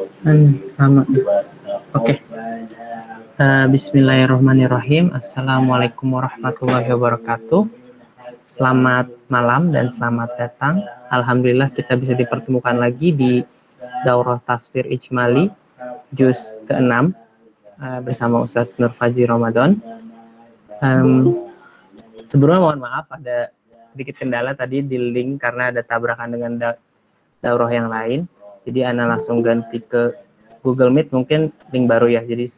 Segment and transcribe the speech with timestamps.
[0.00, 0.56] Hmm.
[0.80, 1.12] Oke.
[1.92, 2.16] Okay.
[3.36, 5.12] Uh, Bismillahirrahmanirrahim.
[5.12, 7.68] Assalamualaikum warahmatullahi wabarakatuh.
[8.48, 10.80] Selamat malam dan selamat datang.
[11.12, 13.44] Alhamdulillah kita bisa dipertemukan lagi di
[14.08, 15.52] Daurah Tafsir Ijmali
[16.16, 17.12] Juz ke-6
[17.84, 19.76] uh, bersama Ustadz Nur Faji Ramadan.
[20.80, 21.44] Um,
[22.24, 23.52] sebelumnya mohon maaf ada
[23.92, 26.70] sedikit kendala tadi di link karena ada tabrakan dengan da
[27.44, 28.24] daurah yang lain
[28.64, 30.12] jadi Ana langsung ganti ke
[30.60, 32.20] Google Meet mungkin link baru ya.
[32.24, 32.52] Jadi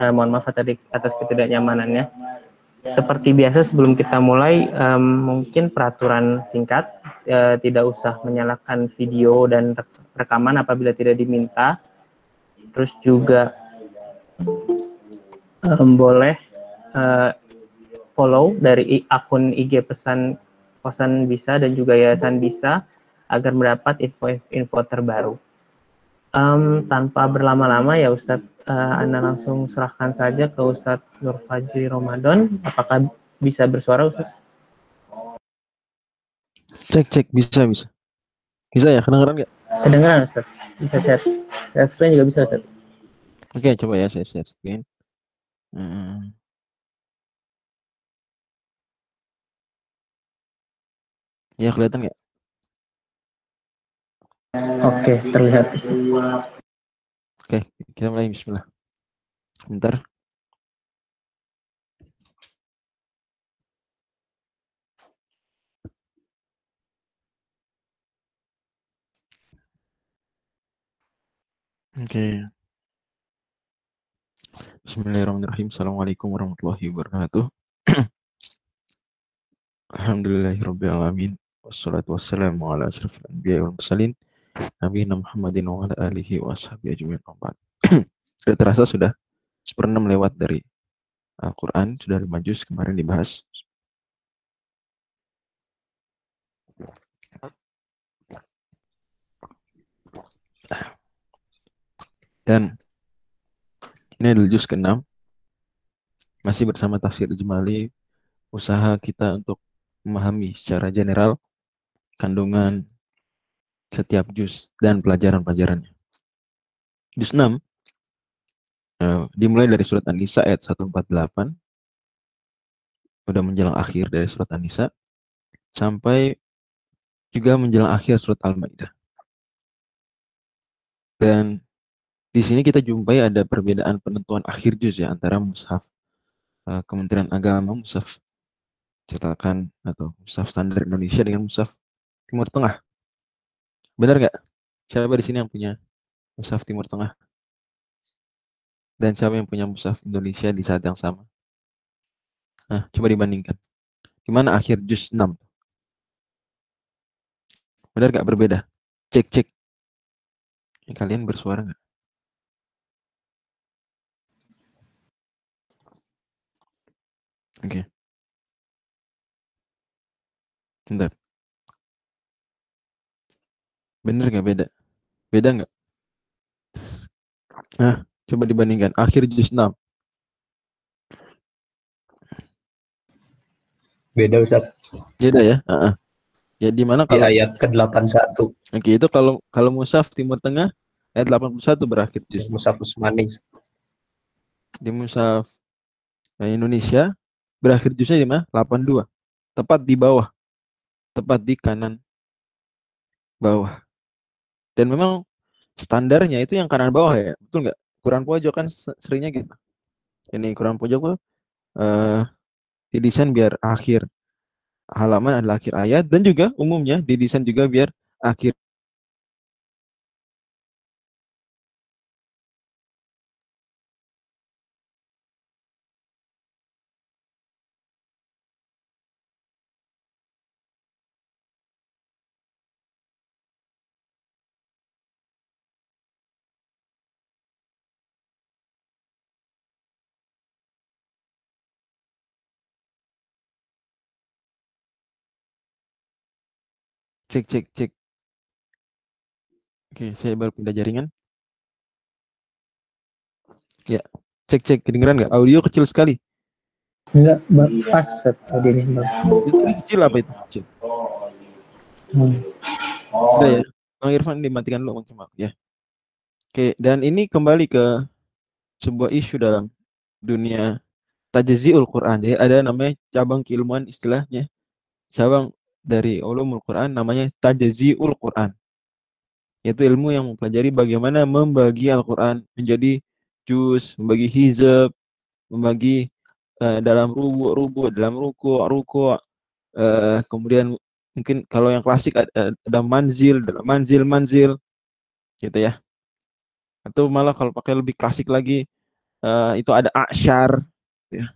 [0.00, 2.08] uh, mohon maaf tadi atas ketidaknyamanannya.
[2.88, 6.88] Seperti biasa sebelum kita mulai um, mungkin peraturan singkat
[7.28, 9.76] uh, tidak usah menyalakan video dan
[10.16, 11.80] rekaman apabila tidak diminta.
[12.72, 13.52] Terus juga
[15.64, 16.38] um, boleh
[16.94, 17.34] uh,
[18.14, 20.38] follow dari akun IG pesan
[20.84, 22.86] kosan bisa dan juga yayasan bisa
[23.28, 25.34] agar mendapat info-info terbaru.
[26.28, 32.60] Um, tanpa berlama-lama ya Ustadz, uh, Anda langsung serahkan saja ke Ustadz Nur Fajri Ramadan.
[32.68, 33.08] Apakah
[33.40, 34.36] bisa bersuara Ustadz?
[36.92, 37.86] Cek, cek, bisa, bisa.
[38.68, 39.52] Bisa ya, kedengeran nggak?
[39.84, 41.22] Kedengeran Ustadz, bisa share.
[41.72, 42.68] Share screen juga bisa Ustadz.
[43.56, 44.84] Oke, coba ya saya share screen.
[45.72, 46.36] Hmm.
[51.56, 52.16] Ya, kelihatan nggak?
[54.56, 55.76] Oke, terlihat.
[57.44, 57.58] Oke,
[57.92, 58.64] kita mulai bismillah.
[59.68, 60.00] Bentar.
[72.00, 72.48] Oke.
[74.88, 75.68] Bismillahirrahmanirrahim.
[75.68, 77.44] Assalamualaikum warahmatullahi wabarakatuh.
[79.92, 81.36] Alhamdulillahirrahmanirrahim.
[81.60, 84.16] Wassalatu wassalamu ala asrafil anbiya wal mursalin
[84.82, 87.06] Nabi Muhammadin wa alihi wa sahbihi
[88.42, 89.14] Sudah terasa sudah
[89.62, 90.64] seperenam lewat dari
[91.38, 93.46] Al-Quran, sudah lima juz kemarin dibahas.
[102.42, 102.74] Dan
[104.18, 105.04] ini adalah juz ke-6.
[106.42, 107.92] Masih bersama tafsir Jemali,
[108.48, 109.60] usaha kita untuk
[110.00, 111.36] memahami secara general
[112.16, 112.88] kandungan
[113.92, 115.92] setiap juz dan pelajaran-pelajarannya.
[117.18, 117.48] Juz 6 uh,
[119.02, 121.08] eh, dimulai dari surat An-Nisa ayat 148
[123.28, 124.88] sudah menjelang akhir dari surat An-Nisa
[125.76, 126.36] sampai
[127.28, 128.88] juga menjelang akhir surat Al-Maidah.
[131.18, 131.60] Dan
[132.32, 135.84] di sini kita jumpai ada perbedaan penentuan akhir juz ya antara mushaf
[136.70, 138.22] uh, Kementerian Agama, mushaf
[139.08, 141.74] cetakan atau mushaf standar Indonesia dengan mushaf
[142.30, 142.80] Timur Tengah.
[144.00, 144.36] Benar nggak?
[144.88, 145.70] Siapa di sini yang punya
[146.38, 147.10] mushaf Timur Tengah?
[149.02, 151.22] Dan siapa yang punya mushaf Indonesia di saat yang sama?
[152.70, 153.56] Nah, coba dibandingkan.
[154.24, 155.34] Di mana akhir juz 6?
[157.94, 158.58] Benar nggak berbeda?
[159.12, 159.46] Cek, cek.
[160.86, 161.80] Ini kalian bersuara nggak?
[167.64, 167.68] Oke.
[167.68, 167.84] Okay.
[170.88, 171.17] Bentar.
[174.08, 174.66] Bener nggak beda?
[175.28, 175.72] Beda nggak?
[177.76, 178.96] Nah, coba dibandingkan.
[178.96, 179.76] Akhir juz 6.
[184.16, 184.72] Beda Ustaz.
[185.20, 185.60] Beda ya?
[185.68, 185.92] Uh -uh.
[186.56, 188.48] Ya di mana kalau di ayat ke-81.
[188.72, 190.72] Oke, itu kalau kalau Musaf Timur Tengah
[191.12, 192.48] ayat 81 berakhir juz.
[192.48, 193.28] Musaf Usmani.
[194.80, 195.44] Di Musaf
[196.40, 197.12] nah, Indonesia
[197.60, 198.42] berakhir juznya di mana?
[198.56, 199.04] 82.
[199.52, 200.32] Tepat di bawah.
[201.12, 202.00] Tepat di kanan
[203.36, 203.87] bawah.
[204.78, 205.26] Dan memang
[205.74, 207.78] standarnya itu yang kanan bawah ya, betul nggak?
[207.98, 208.66] Quran pojok kan
[209.02, 209.50] seringnya gitu.
[210.30, 211.16] Ini Quran pojok tuh
[211.82, 212.22] uh,
[212.94, 214.06] didesain biar akhir
[214.88, 217.90] halaman adalah akhir ayat dan juga umumnya didesain juga biar
[218.22, 218.54] akhir
[247.28, 247.90] Cek, cek, cek.
[249.92, 251.06] Oke, saya baru pindah jaringan.
[253.84, 254.00] Ya,
[254.48, 254.80] cek, cek.
[254.84, 255.32] Kedengeran nggak?
[255.32, 256.16] Audio kecil sekali.
[257.12, 257.40] Enggak,
[257.88, 259.04] pas Ustaz audionya.
[259.48, 260.32] Itu kecil apa itu?
[260.48, 260.64] Kecil.
[262.16, 262.40] Hmm.
[263.12, 263.62] Udah ya.
[263.98, 265.50] Bang Irfan dimatikan dulu mungkin maaf ya.
[265.52, 265.58] Oke.
[266.48, 268.08] Oke, dan ini kembali ke
[268.80, 269.68] sebuah isu dalam
[270.24, 270.80] dunia
[271.28, 272.24] tajziul Quran.
[272.24, 274.48] Jadi ada namanya cabang keilmuan istilahnya.
[275.12, 275.52] Cabang
[275.82, 278.52] dari ulumul Quran namanya tajziul Quran.
[279.66, 283.02] Yaitu ilmu yang mempelajari bagaimana membagi Al-Quran menjadi
[283.42, 284.94] juz, membagi hizab,
[285.50, 286.08] membagi
[286.62, 289.18] uh, dalam rubu-rubu, dalam ruku, ruku,
[289.74, 290.78] uh, kemudian
[291.12, 294.50] mungkin kalau yang klasik ada, ada manzil, dalam manzil, manzil,
[295.42, 295.82] gitu ya
[296.88, 298.64] atau malah kalau pakai lebih klasik lagi
[299.20, 300.64] uh, itu ada asyar
[301.12, 301.28] ya.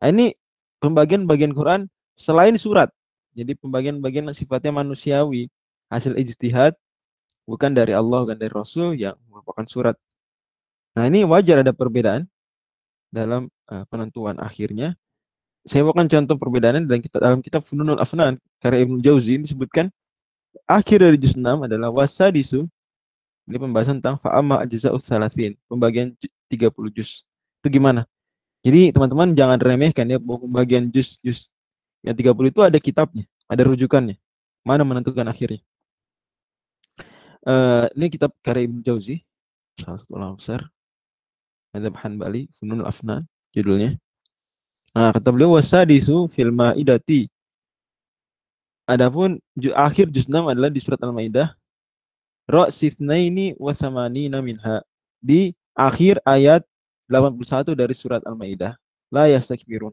[0.00, 0.32] Nah, ini
[0.80, 2.88] pembagian-bagian Quran selain surat.
[3.36, 5.48] Jadi pembagian-bagian sifatnya manusiawi,
[5.92, 6.76] hasil ijtihad
[7.48, 9.96] bukan dari Allah bukan dari Rasul yang merupakan surat.
[10.96, 12.28] Nah, ini wajar ada perbedaan
[13.08, 14.96] dalam uh, penentuan akhirnya.
[15.68, 19.92] Saya bawakan contoh perbedaannya dalam kitab dalam kitab Fununul Afnan karya Ibnu Jauzi disebutkan
[20.64, 22.64] akhir dari juz 6 adalah wasadisu
[23.48, 26.12] ini pembahasan tentang fa'ama ajza'us salasin, pembagian
[26.52, 27.24] 30 juz.
[27.64, 28.04] Itu gimana?
[28.60, 31.48] Jadi teman-teman jangan remehkan ya pembagian juz-juz
[32.08, 34.16] yang 30 itu ada kitabnya, ada rujukannya.
[34.64, 35.60] Mana menentukan akhirnya?
[37.44, 39.20] Uh, ini kitab karya Ibnu Jauzi,
[39.76, 40.64] salah satu ulama besar.
[41.76, 44.00] Ada Hanbali, Funun Afnan, judulnya.
[44.96, 47.28] Nah, kata beliau wasadisu fil ma'idati.
[48.88, 49.36] Adapun
[49.76, 51.52] akhir juz 6 adalah di surat Al-Maidah
[52.48, 54.80] Ra'sithnaini wa samanina minha.
[55.20, 56.64] Di akhir ayat
[57.12, 58.72] 81 dari surat Al-Maidah.
[59.12, 59.92] La yastakbirun.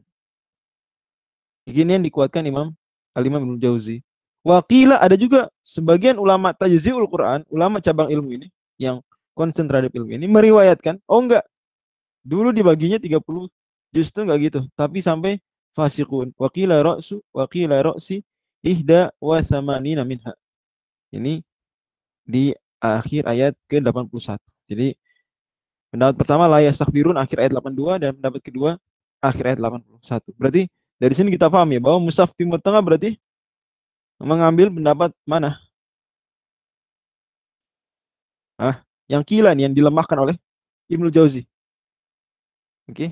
[1.66, 2.70] Ini yang dikuatkan Imam
[3.12, 3.98] Al-Imam Jauzi.
[4.46, 8.46] Wakila ada juga sebagian ulama tajziul Quran, ulama cabang ilmu ini
[8.78, 9.02] yang
[9.34, 11.42] konsen terhadap ilmu ini meriwayatkan, oh enggak.
[12.22, 13.50] Dulu dibaginya 30
[13.90, 15.42] juz itu enggak gitu, tapi sampai
[15.74, 16.30] fasikun.
[16.38, 18.22] Wakila ra'su wakila ra'si
[18.62, 20.30] ihda wa samanina minha.
[21.10, 21.42] Ini
[22.22, 24.38] di akhir ayat ke-81.
[24.70, 24.94] Jadi
[25.90, 28.70] pendapat pertama la yastakbirun akhir ayat 82 dan pendapat kedua
[29.18, 30.38] akhir ayat 81.
[30.38, 30.62] Berarti
[30.96, 33.20] dari sini kita paham ya bahwa musaf timur tengah berarti
[34.20, 35.60] mengambil pendapat mana?
[38.56, 40.36] Ah, yang kilan yang dilemahkan oleh
[40.88, 41.44] Ibnu Jauzi.
[42.88, 42.94] Oke.
[42.94, 43.10] Okay.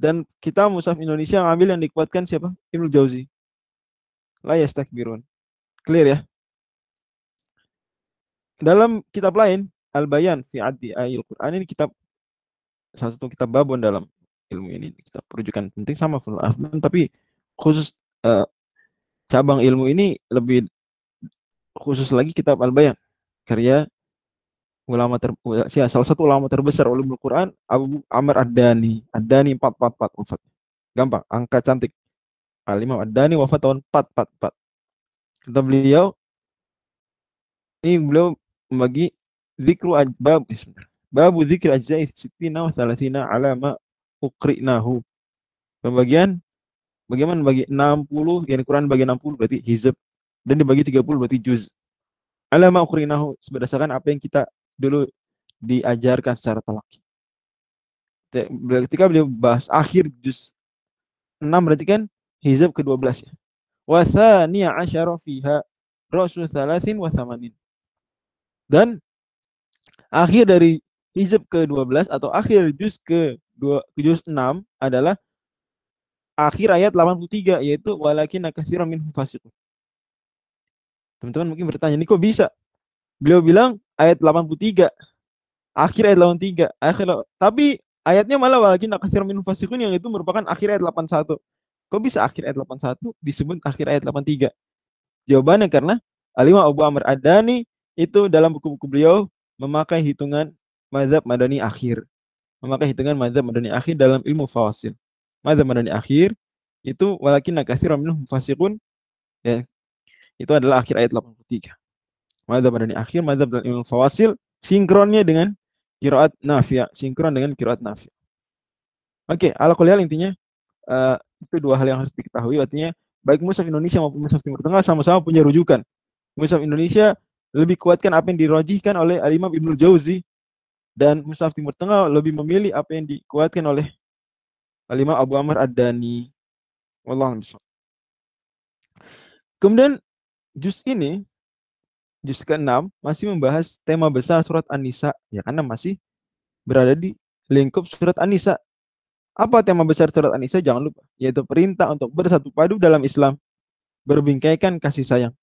[0.00, 2.50] Dan kita musaf Indonesia ngambil yang dikuatkan siapa?
[2.74, 3.30] Ibnu Jauzi.
[4.42, 5.22] La yastakbirun.
[5.84, 6.18] Clear ya?
[8.60, 11.90] dalam kitab lain Al-Bayan fi Addi Ayil Quran ini kitab
[12.94, 14.04] salah satu kitab babon dalam
[14.50, 17.08] ilmu ini kita perujukan penting sama Full Afnan tapi
[17.54, 17.94] khusus
[18.26, 18.44] uh,
[19.30, 20.66] cabang ilmu ini lebih
[21.78, 22.98] khusus lagi kitab Al-Bayan
[23.46, 23.86] karya
[24.90, 25.30] ulama ter
[25.70, 29.06] ya, salah satu ulama terbesar ulumul Quran Abu Amr Ad-Dani.
[29.14, 30.40] Ad-Dani 444 wafat.
[30.98, 31.94] Gampang angka cantik.
[32.66, 34.50] Al-Imam Ad-Dani wafat tahun 444
[35.40, 36.12] kata beliau
[37.80, 38.36] ini beliau
[38.68, 39.08] membagi
[39.56, 40.44] zikru bab
[41.08, 43.56] babu zikr ajza'i sittina wa thalathina ala
[44.20, 45.00] ukri'nahu.
[45.80, 46.38] Pembagian
[47.08, 49.96] bagaimana bagi 60 yang Quran bagi 60 berarti hizab
[50.44, 51.72] dan dibagi 30 berarti juz.
[52.52, 54.44] Alama ukrinahu berdasarkan apa yang kita
[54.76, 55.08] dulu
[55.62, 56.86] diajarkan secara telak.
[58.86, 60.54] Ketika beliau bahas akhir juz
[61.40, 62.00] 6 berarti kan
[62.44, 63.32] hizab ke-12 ya.
[63.88, 65.64] Wa thaniya asyara fiha
[66.12, 67.50] rasul 30 wa 80.
[68.70, 69.02] Dan
[70.12, 70.78] akhir dari
[71.10, 74.24] hizab ke-12 atau akhir juz ke 76
[74.80, 75.14] adalah
[76.34, 79.04] akhir ayat 83 yaitu walakin akasiro min.
[81.20, 82.48] Teman-teman mungkin bertanya, ini kok bisa?
[83.20, 84.88] Beliau bilang ayat 83.
[85.76, 86.72] Akhir ayat 83.
[86.80, 91.36] Akhir tapi ayatnya malah walakin akasiro min fasiqun yang itu merupakan akhir ayat 81.
[91.92, 94.48] Kok bisa akhir ayat 81 disebut akhir ayat 83?
[95.28, 95.94] Jawabannya karena
[96.32, 97.66] Alimah Abu Amr Adani
[97.98, 99.28] itu dalam buku-buku beliau
[99.60, 100.54] memakai hitungan
[100.88, 102.06] mazhab madani akhir.
[102.60, 104.92] Memakai hitungan mazhab madani akhir dalam ilmu fawasil.
[105.40, 106.36] Mazhab madani akhir
[106.84, 108.76] itu walakin katsiran minhum fasiqun
[109.40, 109.64] ya.
[110.36, 111.72] Itu adalah akhir ayat 83.
[112.44, 115.56] Mazhab madani akhir, mazhab dalam ilmu fawasil sinkronnya dengan
[116.00, 118.12] kiraat nafia, sinkron dengan kiraat nafia.
[119.28, 120.34] Oke, ala kuliah intinya
[120.90, 122.90] uh, itu dua hal yang harus diketahui artinya
[123.22, 125.80] baik mushaf Indonesia maupun mushaf Timur Tengah sama-sama punya rujukan.
[126.36, 127.16] Mushaf Indonesia
[127.54, 130.22] lebih kuatkan apa yang dirojihkan oleh Al-Imam Ibnu Jauzi
[131.00, 133.88] dan Musaf Timur Tengah lebih memilih apa yang dikuatkan oleh
[134.84, 136.28] Al-Imam Abu Amr Ad-Dani.
[139.56, 139.96] Kemudian
[140.52, 141.24] juz ini
[142.20, 145.96] juz ke-6 masih membahas tema besar surat An-Nisa ya karena masih
[146.68, 147.16] berada di
[147.48, 148.60] lingkup surat An-Nisa.
[149.32, 150.60] Apa tema besar surat An-Nisa?
[150.60, 153.40] Jangan lupa, yaitu perintah untuk bersatu padu dalam Islam,
[154.04, 155.34] berbingkaikan kasih sayang.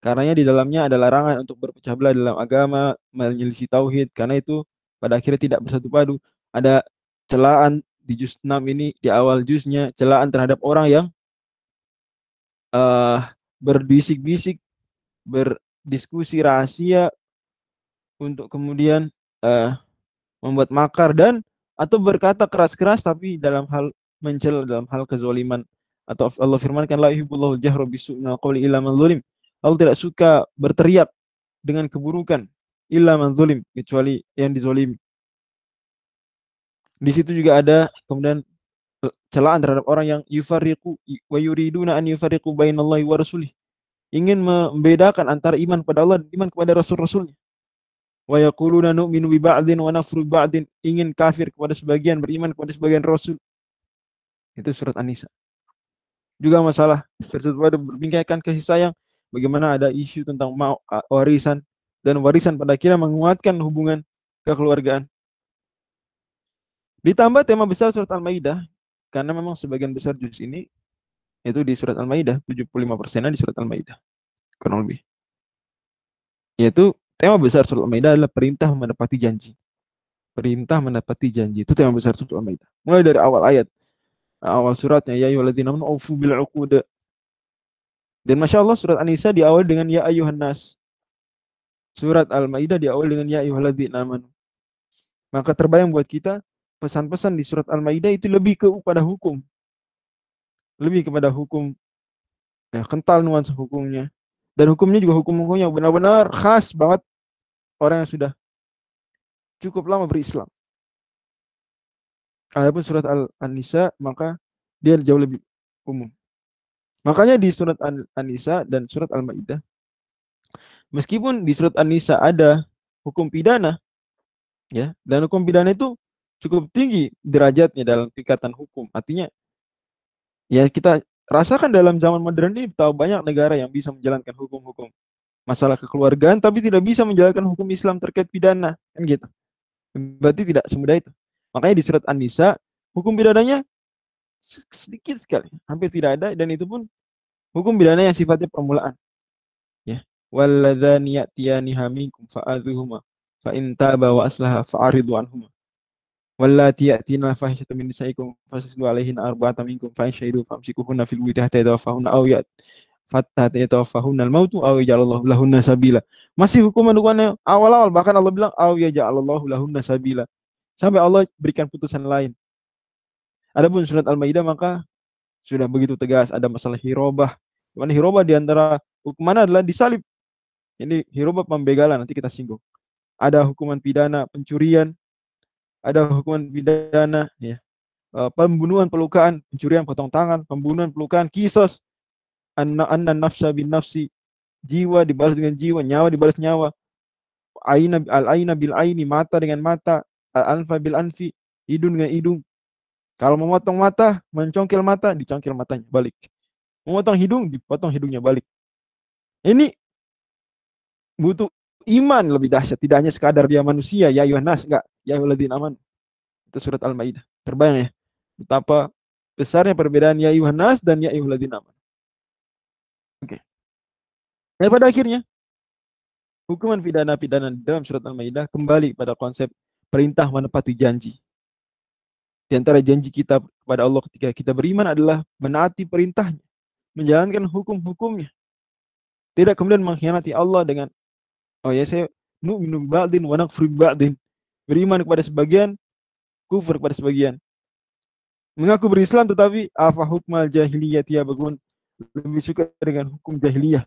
[0.00, 4.08] Karenanya di dalamnya ada larangan untuk berpecah belah dalam agama, menyelisih tauhid.
[4.16, 4.64] Karena itu
[5.00, 6.16] pada akhirnya tidak bersatu padu.
[6.52, 6.84] Ada
[7.26, 11.06] celaan di juz 6 ini di awal juznya celaan terhadap orang yang
[12.76, 13.24] uh,
[13.58, 14.60] berbisik-bisik,
[15.24, 17.08] berdiskusi rahasia
[18.20, 19.08] untuk kemudian
[19.40, 19.74] uh,
[20.44, 21.40] membuat makar dan
[21.80, 23.88] atau berkata keras-keras tapi dalam hal
[24.20, 25.64] mencela dalam hal kezaliman
[26.04, 29.20] atau Allah firmankan la yuhibbullahu jahra bisu'il qawli illa man zulim.
[29.64, 31.08] Allah tidak suka berteriak
[31.64, 32.48] dengan keburukan
[32.90, 34.98] illa man zulim kecuali yang dizolimi.
[37.00, 38.44] Di situ juga ada kemudian
[39.32, 40.98] celaan terhadap orang yang yufarriqu
[41.30, 43.48] wa yuriduna an yufarriqu bainallahi wa rasulih.
[44.10, 47.32] Ingin membedakan antara iman kepada Allah dan iman kepada rasul-rasulnya.
[48.26, 50.66] Wa yaquluna nu'minu bi ba'din wa nafru ba'din.
[50.82, 53.38] Ingin kafir kepada sebagian, beriman kepada sebagian rasul.
[54.58, 55.30] Itu surat An-Nisa.
[56.42, 58.92] Juga masalah tersebut berbincangkan kasih sayang
[59.30, 60.52] bagaimana ada isu tentang
[61.06, 61.62] warisan
[62.00, 64.00] dan warisan pada akhirnya menguatkan hubungan
[64.44, 65.04] kekeluargaan.
[67.00, 68.60] Ditambah tema besar surat Al-Maidah
[69.08, 70.68] karena memang sebagian besar juz ini
[71.40, 73.96] itu di surat Al-Maidah, 75 persennya di surat Al-Maidah.
[74.60, 75.00] Kurang lebih.
[76.60, 79.56] Yaitu tema besar surat Al-Maidah adalah perintah menepati janji.
[80.36, 81.64] Perintah menepati janji.
[81.64, 82.68] Itu tema besar surat Al-Maidah.
[82.84, 83.66] Mulai dari awal ayat.
[84.40, 86.32] Awal suratnya ya ayyuhalladzina amanu bil
[88.20, 90.76] dan Masya Allah surat An-Nisa diawali dengan Ya ayuhan nas.
[91.94, 94.30] Surat Al-Ma'idah diawali dengan Ya ayuhalladzina amanu.
[95.30, 96.42] Maka terbayang buat kita
[96.82, 99.38] pesan-pesan di surat Al-Maidah itu lebih kepada hukum.
[100.80, 101.76] Lebih kepada hukum
[102.74, 104.10] ya, kental nuansa hukumnya.
[104.58, 107.00] Dan hukumnya juga hukum-hukumnya benar-benar khas banget
[107.78, 108.30] orang yang sudah
[109.62, 110.48] cukup lama berislam.
[112.50, 113.06] Adapun surat
[113.38, 114.34] Al-Nisa maka
[114.82, 115.38] dia jauh lebih
[115.86, 116.10] umum.
[117.06, 117.78] Makanya di surat
[118.18, 119.62] An-Nisa dan surat Al-Maidah
[120.94, 122.66] meskipun di surat An-Nisa ada
[123.06, 123.78] hukum pidana
[124.70, 125.94] ya, dan hukum pidana itu
[126.40, 128.90] cukup tinggi derajatnya dalam tingkatan hukum.
[128.94, 129.30] Artinya
[130.50, 134.90] ya kita rasakan dalam zaman modern ini tahu banyak negara yang bisa menjalankan hukum-hukum
[135.48, 139.26] masalah kekeluargaan tapi tidak bisa menjalankan hukum Islam terkait pidana kan gitu.
[139.94, 141.10] Berarti tidak semudah itu.
[141.50, 142.54] Makanya di surat An-Nisa
[142.94, 143.66] hukum pidananya
[144.70, 146.86] sedikit sekali, hampir tidak ada dan itu pun
[147.52, 148.94] hukum pidana yang sifatnya permulaan.
[150.30, 153.02] Walladzani ya'tiyani haminkum fa'adhuhuma
[153.42, 155.50] fa in wa aslaha fa'aridu anhuma.
[156.40, 161.42] Wallati ya'tina fahishatan min nisaikum fasasdu alaihin arba'atan minkum fa in syahidu famsikuhunna fil buyuti
[161.42, 161.60] hatta
[163.10, 165.98] fatta yatawaffahunna al-mautu aw yaj'alallahu lahunna sabila.
[166.38, 170.24] Masih hukuman-hukumannya awal-awal bahkan Allah bilang aw yaj'alallahu lahunna sabila.
[170.78, 172.32] Sampai Allah berikan putusan lain.
[173.50, 174.86] Adapun surat Al-Maidah maka
[175.42, 177.34] sudah begitu tegas ada masalah hirobah.
[177.74, 180.00] Mana hirobah di antara hukuman adalah disalib.
[180.80, 182.60] Ini hirobah pembegalan nanti kita singgung.
[183.20, 184.96] Ada hukuman pidana pencurian,
[185.84, 187.60] ada hukuman pidana ya.
[188.16, 191.84] Eh, pembunuhan pelukaan, pencurian potong tangan, pembunuhan pelukaan, kisos,
[192.56, 194.08] anna nafsa bin nafsi,
[194.64, 196.72] jiwa dibalas dengan jiwa, nyawa dibalas nyawa.
[197.60, 200.00] Aina al aina bil aini, mata dengan mata,
[200.32, 201.28] al anfa bil anfi,
[201.68, 202.40] hidung dengan hidung,
[203.20, 206.16] kalau memotong mata, mencongkel mata, dicongkel matanya, balik.
[206.88, 208.48] Memotong hidung, dipotong hidungnya balik.
[209.44, 209.76] Ini
[211.20, 211.52] butuh
[211.84, 212.80] iman lebih dahsyat.
[212.80, 214.84] Tidak hanya sekadar dia manusia, ya Yohanes, enggak.
[215.04, 215.72] Ya Yuladin aman.
[216.48, 217.22] Itu surat Al-Ma'idah.
[217.44, 217.88] Terbayang ya.
[218.40, 218.88] Betapa
[219.36, 221.74] besarnya perbedaan ya Yohanes dan ya Yuladin aman.
[223.20, 223.36] Oke.
[223.36, 223.40] Okay.
[224.56, 225.20] Dan pada akhirnya,
[226.48, 229.52] hukuman pidana-pidana dalam surat Al-Ma'idah kembali pada konsep
[229.92, 231.20] perintah menepati janji.
[232.50, 236.42] Di antara janji kita kepada Allah ketika kita beriman adalah menaati perintahnya,
[236.98, 238.26] menjalankan hukum-hukumnya.
[239.38, 240.90] Tidak kemudian mengkhianati Allah dengan
[241.64, 242.04] oh ya saya
[242.40, 244.16] nu'minu ba'din wa nakfur ba'din.
[244.64, 245.76] Beriman kepada sebagian,
[246.48, 247.36] kufur kepada sebagian.
[248.58, 251.56] Mengaku berislam tetapi afa hukmal jahiliyah ya bagun
[252.16, 253.86] lebih suka dengan hukum jahiliyah.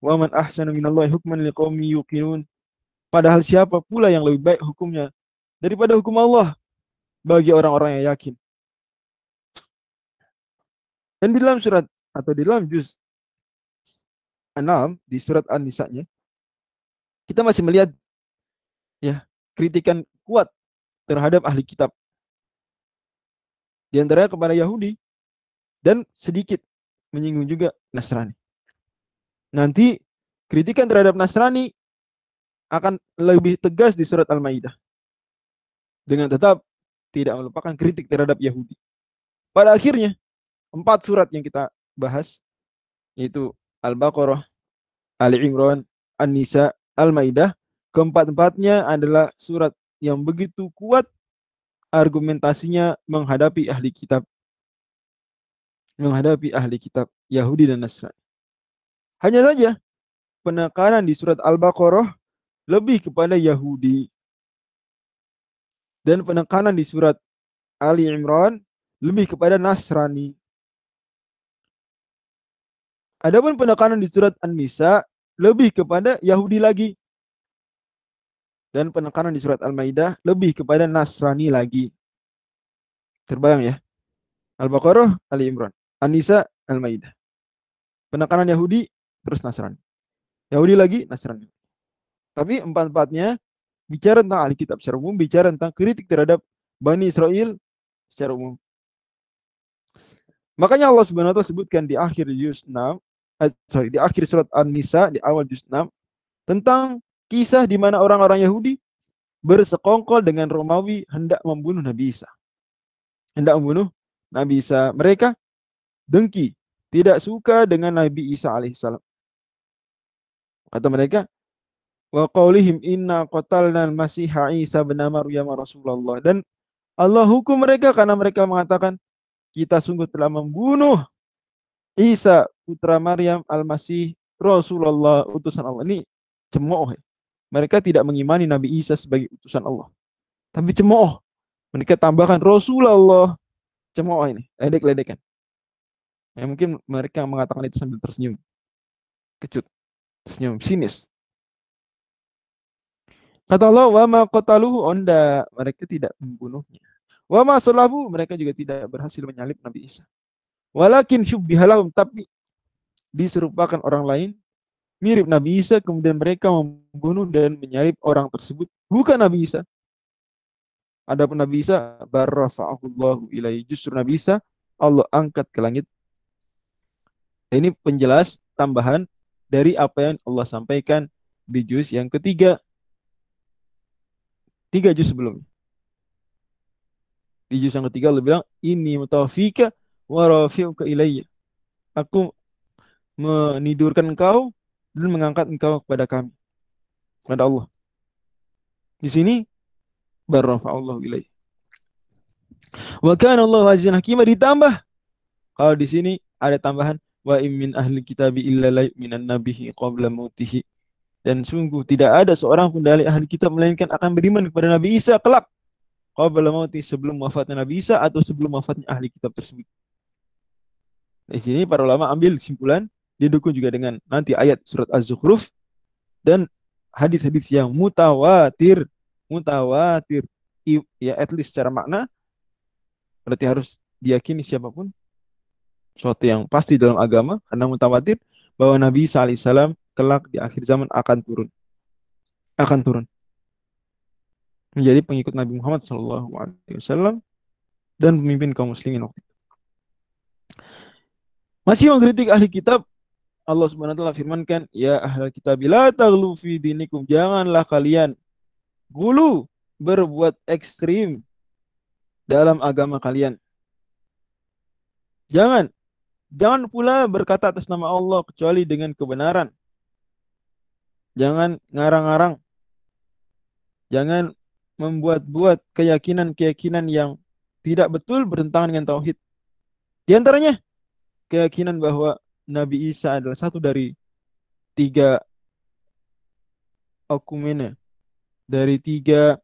[0.00, 2.44] Wa man ahsanu minallahi hukman liqaumi yuqinun.
[3.08, 5.10] Padahal siapa pula yang lebih baik hukumnya
[5.62, 6.58] daripada hukum Allah
[7.22, 8.34] bagi orang-orang yang yakin.
[11.22, 13.00] Dan di dalam surat atau di dalam juz
[14.54, 14.62] 6
[15.08, 16.06] di surat An-Nisa-nya
[17.28, 17.88] kita masih melihat
[19.00, 19.24] ya
[19.56, 20.48] kritikan kuat
[21.08, 21.92] terhadap ahli kitab.
[23.92, 24.98] Di antaranya kepada Yahudi
[25.84, 26.58] dan sedikit
[27.14, 28.34] menyinggung juga Nasrani.
[29.54, 30.02] Nanti
[30.50, 31.70] kritikan terhadap Nasrani
[32.72, 34.74] akan lebih tegas di surat Al-Maidah.
[36.02, 36.60] Dengan tetap
[37.14, 38.74] tidak melupakan kritik terhadap Yahudi.
[39.54, 40.18] Pada akhirnya,
[40.74, 42.42] empat surat yang kita bahas,
[43.14, 44.42] yaitu Al-Baqarah,
[45.22, 45.86] Ali Imran,
[46.18, 47.54] An-Nisa, Al-Maidah.
[47.94, 49.70] Keempat-empatnya adalah surat
[50.02, 51.06] yang begitu kuat
[51.94, 54.26] argumentasinya menghadapi ahli kitab.
[55.94, 58.18] Menghadapi ahli kitab Yahudi dan Nasrani.
[59.22, 59.70] Hanya saja
[60.42, 62.10] penekanan di surat Al-Baqarah
[62.66, 64.10] lebih kepada Yahudi.
[66.02, 67.14] Dan penekanan di surat
[67.78, 68.58] Ali Imran
[68.98, 70.34] lebih kepada Nasrani.
[73.24, 75.00] Adapun penekanan di surat An-Nisa
[75.38, 76.88] lebih kepada Yahudi lagi.
[78.74, 81.94] Dan penekanan di surat Al-Maidah lebih kepada Nasrani lagi.
[83.30, 83.74] Terbayang ya?
[84.58, 85.70] Al-Baqarah, Ali Imran.
[86.02, 87.14] An-Nisa, Al-Maidah.
[88.10, 88.86] Penekanan Yahudi,
[89.22, 89.78] terus Nasrani.
[90.50, 91.46] Yahudi lagi, Nasrani.
[92.34, 93.38] Tapi empat-empatnya
[93.86, 96.42] bicara tentang ahli kitab secara umum, bicara tentang kritik terhadap
[96.82, 97.54] Bani Israel
[98.10, 98.58] secara umum.
[100.58, 102.74] Makanya Allah Subhanahu wa sebutkan di akhir juz 6
[103.42, 105.88] eh, sorry, di akhir surat An-Nisa di awal juz 6
[106.44, 108.78] tentang kisah di mana orang-orang Yahudi
[109.44, 112.28] bersekongkol dengan Romawi hendak membunuh Nabi Isa.
[113.36, 113.92] Hendak membunuh
[114.32, 114.94] Nabi Isa.
[114.96, 115.36] Mereka
[116.08, 116.56] dengki,
[116.88, 119.02] tidak suka dengan Nabi Isa alaihissalam.
[120.72, 121.20] Kata mereka,
[122.14, 126.24] wa qaulihim inna qatalna al-masiha Isa bin Maryam Rasulullah.
[126.24, 126.40] Dan
[126.94, 128.94] Allah hukum mereka karena mereka mengatakan
[129.54, 131.02] kita sungguh telah membunuh
[131.94, 135.84] Isa putra Maryam al-Masih Rasulullah utusan Allah.
[135.84, 135.98] Ini
[136.50, 136.96] cemooh.
[136.96, 137.00] Ya.
[137.54, 139.86] Mereka tidak mengimani Nabi Isa sebagai utusan Allah.
[140.50, 141.22] Tapi cemooh.
[141.76, 143.38] Mereka tambahkan Rasulullah.
[143.94, 144.42] Cemooh ini.
[144.58, 145.20] Ledek-ledekan.
[146.34, 148.34] Ya, mungkin mereka mengatakan itu sambil tersenyum.
[149.38, 149.62] Kecut.
[150.26, 150.58] Tersenyum.
[150.58, 151.06] Sinis.
[153.44, 155.46] Kata Allah, wa ma qataluhu onda.
[155.54, 156.82] Mereka tidak membunuhnya.
[157.30, 157.56] Wa ma
[158.10, 160.02] mereka juga tidak berhasil menyalip Nabi Isa.
[160.74, 162.26] Walakin syubbihalahum tapi
[163.14, 164.30] diserupakan orang lain
[164.98, 169.62] mirip Nabi Isa kemudian mereka membunuh dan menyalib orang tersebut bukan Nabi Isa.
[171.06, 174.42] Adapun Nabi Isa barrafa'ahullahu ilaihi justru Nabi Isa
[174.74, 175.86] Allah angkat ke langit.
[177.54, 179.06] Ini penjelas tambahan
[179.46, 181.06] dari apa yang Allah sampaikan
[181.46, 182.58] di juz yang ketiga.
[184.74, 185.46] Tiga juz sebelumnya.
[187.46, 189.70] Di juz yang ketiga Allah bilang, ini mutawafika
[190.10, 190.48] wa
[190.82, 191.22] ilayya.
[191.94, 192.34] Aku
[193.14, 194.50] menidurkan engkau
[194.94, 196.32] dan mengangkat engkau kepada kami.
[197.22, 197.66] Kepada Allah.
[199.02, 199.44] Di sini
[200.30, 201.28] Allah ilayya.
[203.04, 204.72] Wa kana Allah azizan ditambah.
[205.54, 210.66] Kalau di sini ada tambahan wa min ahli kitabi illa la yu'minan nabihi qabla mautihi.
[211.24, 215.16] Dan sungguh tidak ada seorang pun dari ahli kitab melainkan akan beriman kepada Nabi Isa
[215.16, 215.48] kelak.
[216.12, 219.64] Qabla mauti sebelum wafatnya Nabi Isa atau sebelum wafatnya ahli kitab tersebut.
[221.24, 222.84] Di sini para ulama ambil kesimpulan
[223.18, 225.48] didukung juga dengan nanti ayat surat Az-Zukhruf
[226.26, 226.50] dan
[226.90, 228.86] hadis-hadis yang mutawatir,
[229.30, 230.24] mutawatir.
[230.96, 232.08] Ya at least secara makna
[233.20, 234.88] berarti harus diyakini siapa pun
[235.92, 238.16] suatu yang pasti dalam agama karena mutawatir
[238.56, 241.48] bahwa Nabi SAW kelak di akhir zaman akan turun.
[242.56, 243.04] Akan turun.
[244.74, 247.20] Menjadi pengikut Nabi Muhammad SAW
[248.00, 249.34] dan pemimpin kaum muslimin waktu itu.
[251.64, 252.84] Masih mengkritik ahli kitab,
[253.44, 258.16] Allah Subhanahu wa taala firmankan, "Ya ahli kitab, la taghlu fi dinikum." Janganlah kalian
[258.88, 259.44] gulu
[259.76, 261.20] berbuat ekstrim
[262.24, 263.36] dalam agama kalian.
[265.28, 265.68] Jangan
[266.32, 269.52] jangan pula berkata atas nama Allah kecuali dengan kebenaran.
[271.14, 272.34] Jangan ngarang-ngarang.
[273.92, 274.32] Jangan
[274.80, 277.20] membuat-buat keyakinan-keyakinan yang
[277.62, 279.14] tidak betul bertentangan dengan tauhid.
[280.08, 280.58] Di antaranya
[281.30, 283.96] keyakinan bahwa Nabi Isa adalah satu dari
[284.76, 285.20] tiga
[287.08, 287.76] okumene,
[288.44, 289.38] dari tiga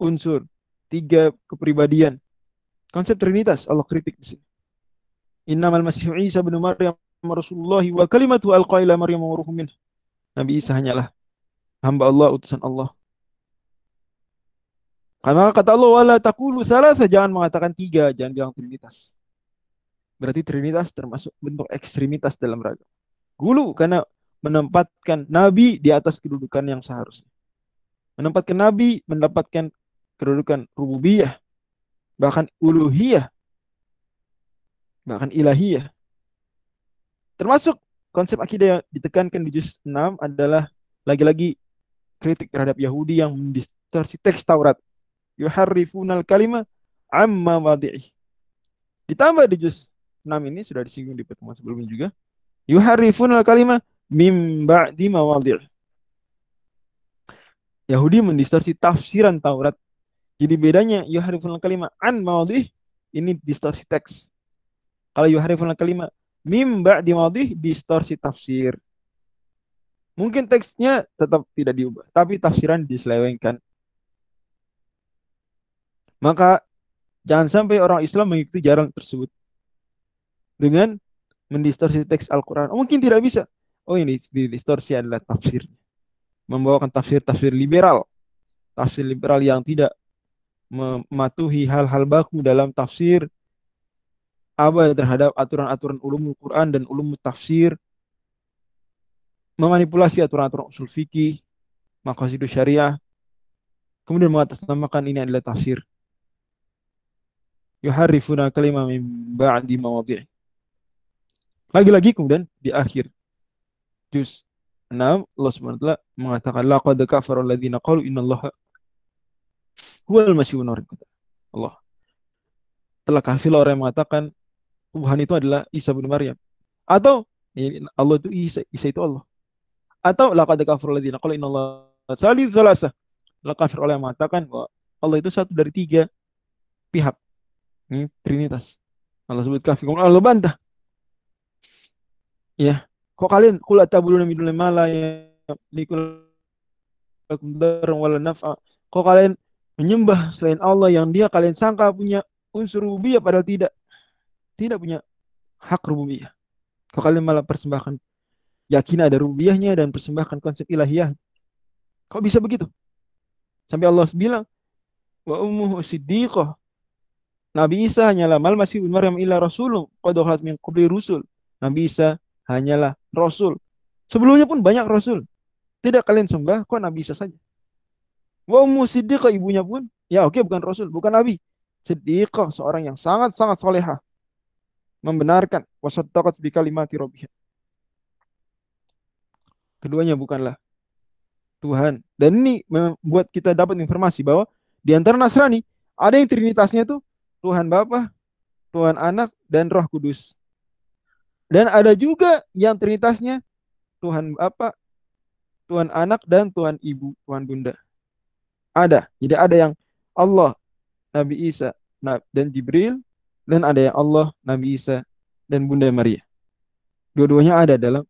[0.00, 0.46] unsur,
[0.90, 2.18] tiga kepribadian.
[2.90, 4.44] Konsep Trinitas Allah kritik di sini.
[5.46, 9.66] Innamal Masih Isa bin Maryam Rasulullah wa kalimatu alqaila Maryam wa ruhum
[10.34, 11.10] Nabi Isa hanyalah
[11.82, 12.90] hamba Allah, utusan Allah.
[15.20, 19.12] Karena kata Allah, wala takulu salah, jangan mengatakan tiga, jangan bilang Trinitas.
[20.20, 22.84] Berarti Trinitas termasuk bentuk ekstremitas dalam ragam.
[23.40, 24.04] Gulu karena
[24.44, 27.28] menempatkan Nabi di atas kedudukan yang seharusnya.
[28.20, 29.72] Menempatkan Nabi mendapatkan
[30.20, 31.40] kedudukan rububiyah,
[32.20, 33.32] bahkan uluhiyah,
[35.08, 35.88] bahkan ilahiyah.
[37.40, 37.80] Termasuk
[38.12, 40.68] konsep akidah yang ditekankan di juz 6 adalah
[41.08, 41.56] lagi-lagi
[42.20, 44.76] kritik terhadap Yahudi yang mendistorsi teks Taurat.
[45.40, 46.68] Yuharrifunal kalima
[47.08, 48.12] amma wadi'ih.
[49.08, 49.89] Ditambah di juz
[50.22, 52.08] 6 ini sudah disinggung di pertemuan sebelumnya juga.
[52.68, 53.80] Yuharifun al kalimah
[54.10, 55.70] mim ba'di mawadhi'
[57.90, 59.74] Yahudi mendistorsi tafsiran Taurat.
[60.38, 62.70] Jadi bedanya yuharifun kalimat an mawadhi
[63.10, 64.30] ini distorsi teks.
[65.10, 66.14] Kalau yuharifun kalimat
[66.46, 68.78] mim ba'di mawadhi distorsi tafsir.
[70.14, 73.58] Mungkin teksnya tetap tidak diubah, tapi tafsiran diselewengkan.
[76.20, 76.60] Maka
[77.24, 79.32] jangan sampai orang Islam mengikuti jalan tersebut
[80.60, 81.00] dengan
[81.48, 82.68] mendistorsi teks Al-Quran.
[82.68, 83.48] Oh, mungkin tidak bisa.
[83.88, 85.64] Oh ini distorsi adalah tafsir.
[86.44, 88.04] Membawakan tafsir-tafsir liberal.
[88.76, 89.96] Tafsir liberal yang tidak
[90.70, 93.26] mematuhi hal-hal baku dalam tafsir
[94.54, 97.74] apa terhadap aturan-aturan ulum Quran dan ulum tafsir
[99.58, 101.42] memanipulasi aturan-aturan usul fikih,
[102.00, 102.96] maqasid syariah,
[104.08, 105.84] kemudian mengatasnamakan ini adalah tafsir.
[107.84, 109.04] Yuharifuna kalimah min
[109.36, 109.76] ba'di.
[111.70, 113.06] Lagi-lagi kemudian di akhir
[114.10, 114.42] juz
[114.90, 115.86] 6 Allah SWT
[116.18, 118.50] mengatakan laqad kafara alladziina qalu innallaha
[120.10, 121.78] huwal masyihun Allah.
[123.06, 124.34] Telah kafir orang yang mengatakan
[124.90, 126.34] Tuhan itu adalah Isa bin Maryam.
[126.90, 127.22] Atau
[127.94, 129.22] Allah itu Isa, Isa itu Allah.
[130.02, 132.90] Atau laqad kafara alladziina qalu innallaha salih salasa
[133.46, 134.66] telah kafir orang yang mengatakan bahwa
[134.98, 136.10] Allah itu satu dari tiga
[136.90, 137.14] pihak.
[137.94, 138.74] Ini Trinitas.
[139.30, 139.86] Allah sebut kafir.
[139.86, 140.58] Allah bantah
[142.60, 142.84] Ya,
[143.16, 145.24] kok kalian kula tabuluna min dunil mala ya
[145.72, 146.28] likul
[147.88, 148.52] wala naf'a.
[148.92, 149.32] Kok kalian
[149.80, 152.20] menyembah selain Allah yang dia kalian sangka punya
[152.52, 153.72] unsur rububiyah padahal tidak.
[154.60, 155.00] Tidak punya
[155.56, 156.28] hak rububiyah.
[156.92, 157.96] Kok kalian malah persembahkan
[158.68, 161.16] yakin ada rububiyahnya dan persembahkan konsep ilahiyah.
[162.12, 162.68] Kok bisa begitu?
[163.72, 164.44] Sampai Allah bilang,
[165.24, 166.58] wa ummuhu siddiqah.
[167.56, 171.24] Nabi Isa hanyalah mal masih Maryam illa rasulun qad min qabli rusul.
[171.58, 173.58] Nabi Isa hanyalah Rasul.
[174.10, 175.26] Sebelumnya pun banyak Rasul.
[175.80, 177.36] Tidak kalian sembah, kok Nabi Isa saja.
[178.44, 181.40] Wa Ummu Siddiqah ibunya pun, ya oke okay, bukan Rasul, bukan Nabi.
[181.86, 183.96] Siddiqah, seorang yang sangat-sangat soleha.
[185.00, 185.64] Membenarkan.
[185.80, 187.28] Wasattaqat bi kalimati rabbiha.
[189.80, 190.60] Keduanya bukanlah
[191.64, 192.04] Tuhan.
[192.20, 194.44] Dan ini membuat kita dapat informasi bahwa
[194.84, 195.64] di antara Nasrani,
[195.96, 197.00] ada yang trinitasnya itu
[197.40, 198.12] Tuhan Bapa,
[198.72, 200.36] Tuhan Anak, dan Roh Kudus.
[201.50, 203.42] Dan ada juga yang trinitasnya
[203.98, 204.70] Tuhan Bapa,
[205.66, 207.74] Tuhan Anak, dan Tuhan Ibu, Tuhan Bunda.
[208.70, 209.10] Ada.
[209.18, 209.72] Jadi ada yang
[210.14, 210.54] Allah,
[211.10, 211.74] Nabi Isa,
[212.30, 213.02] dan Jibril,
[213.50, 215.02] dan ada yang Allah, Nabi Isa,
[215.50, 216.22] dan Bunda Maria.
[217.18, 218.06] Dua-duanya ada dalam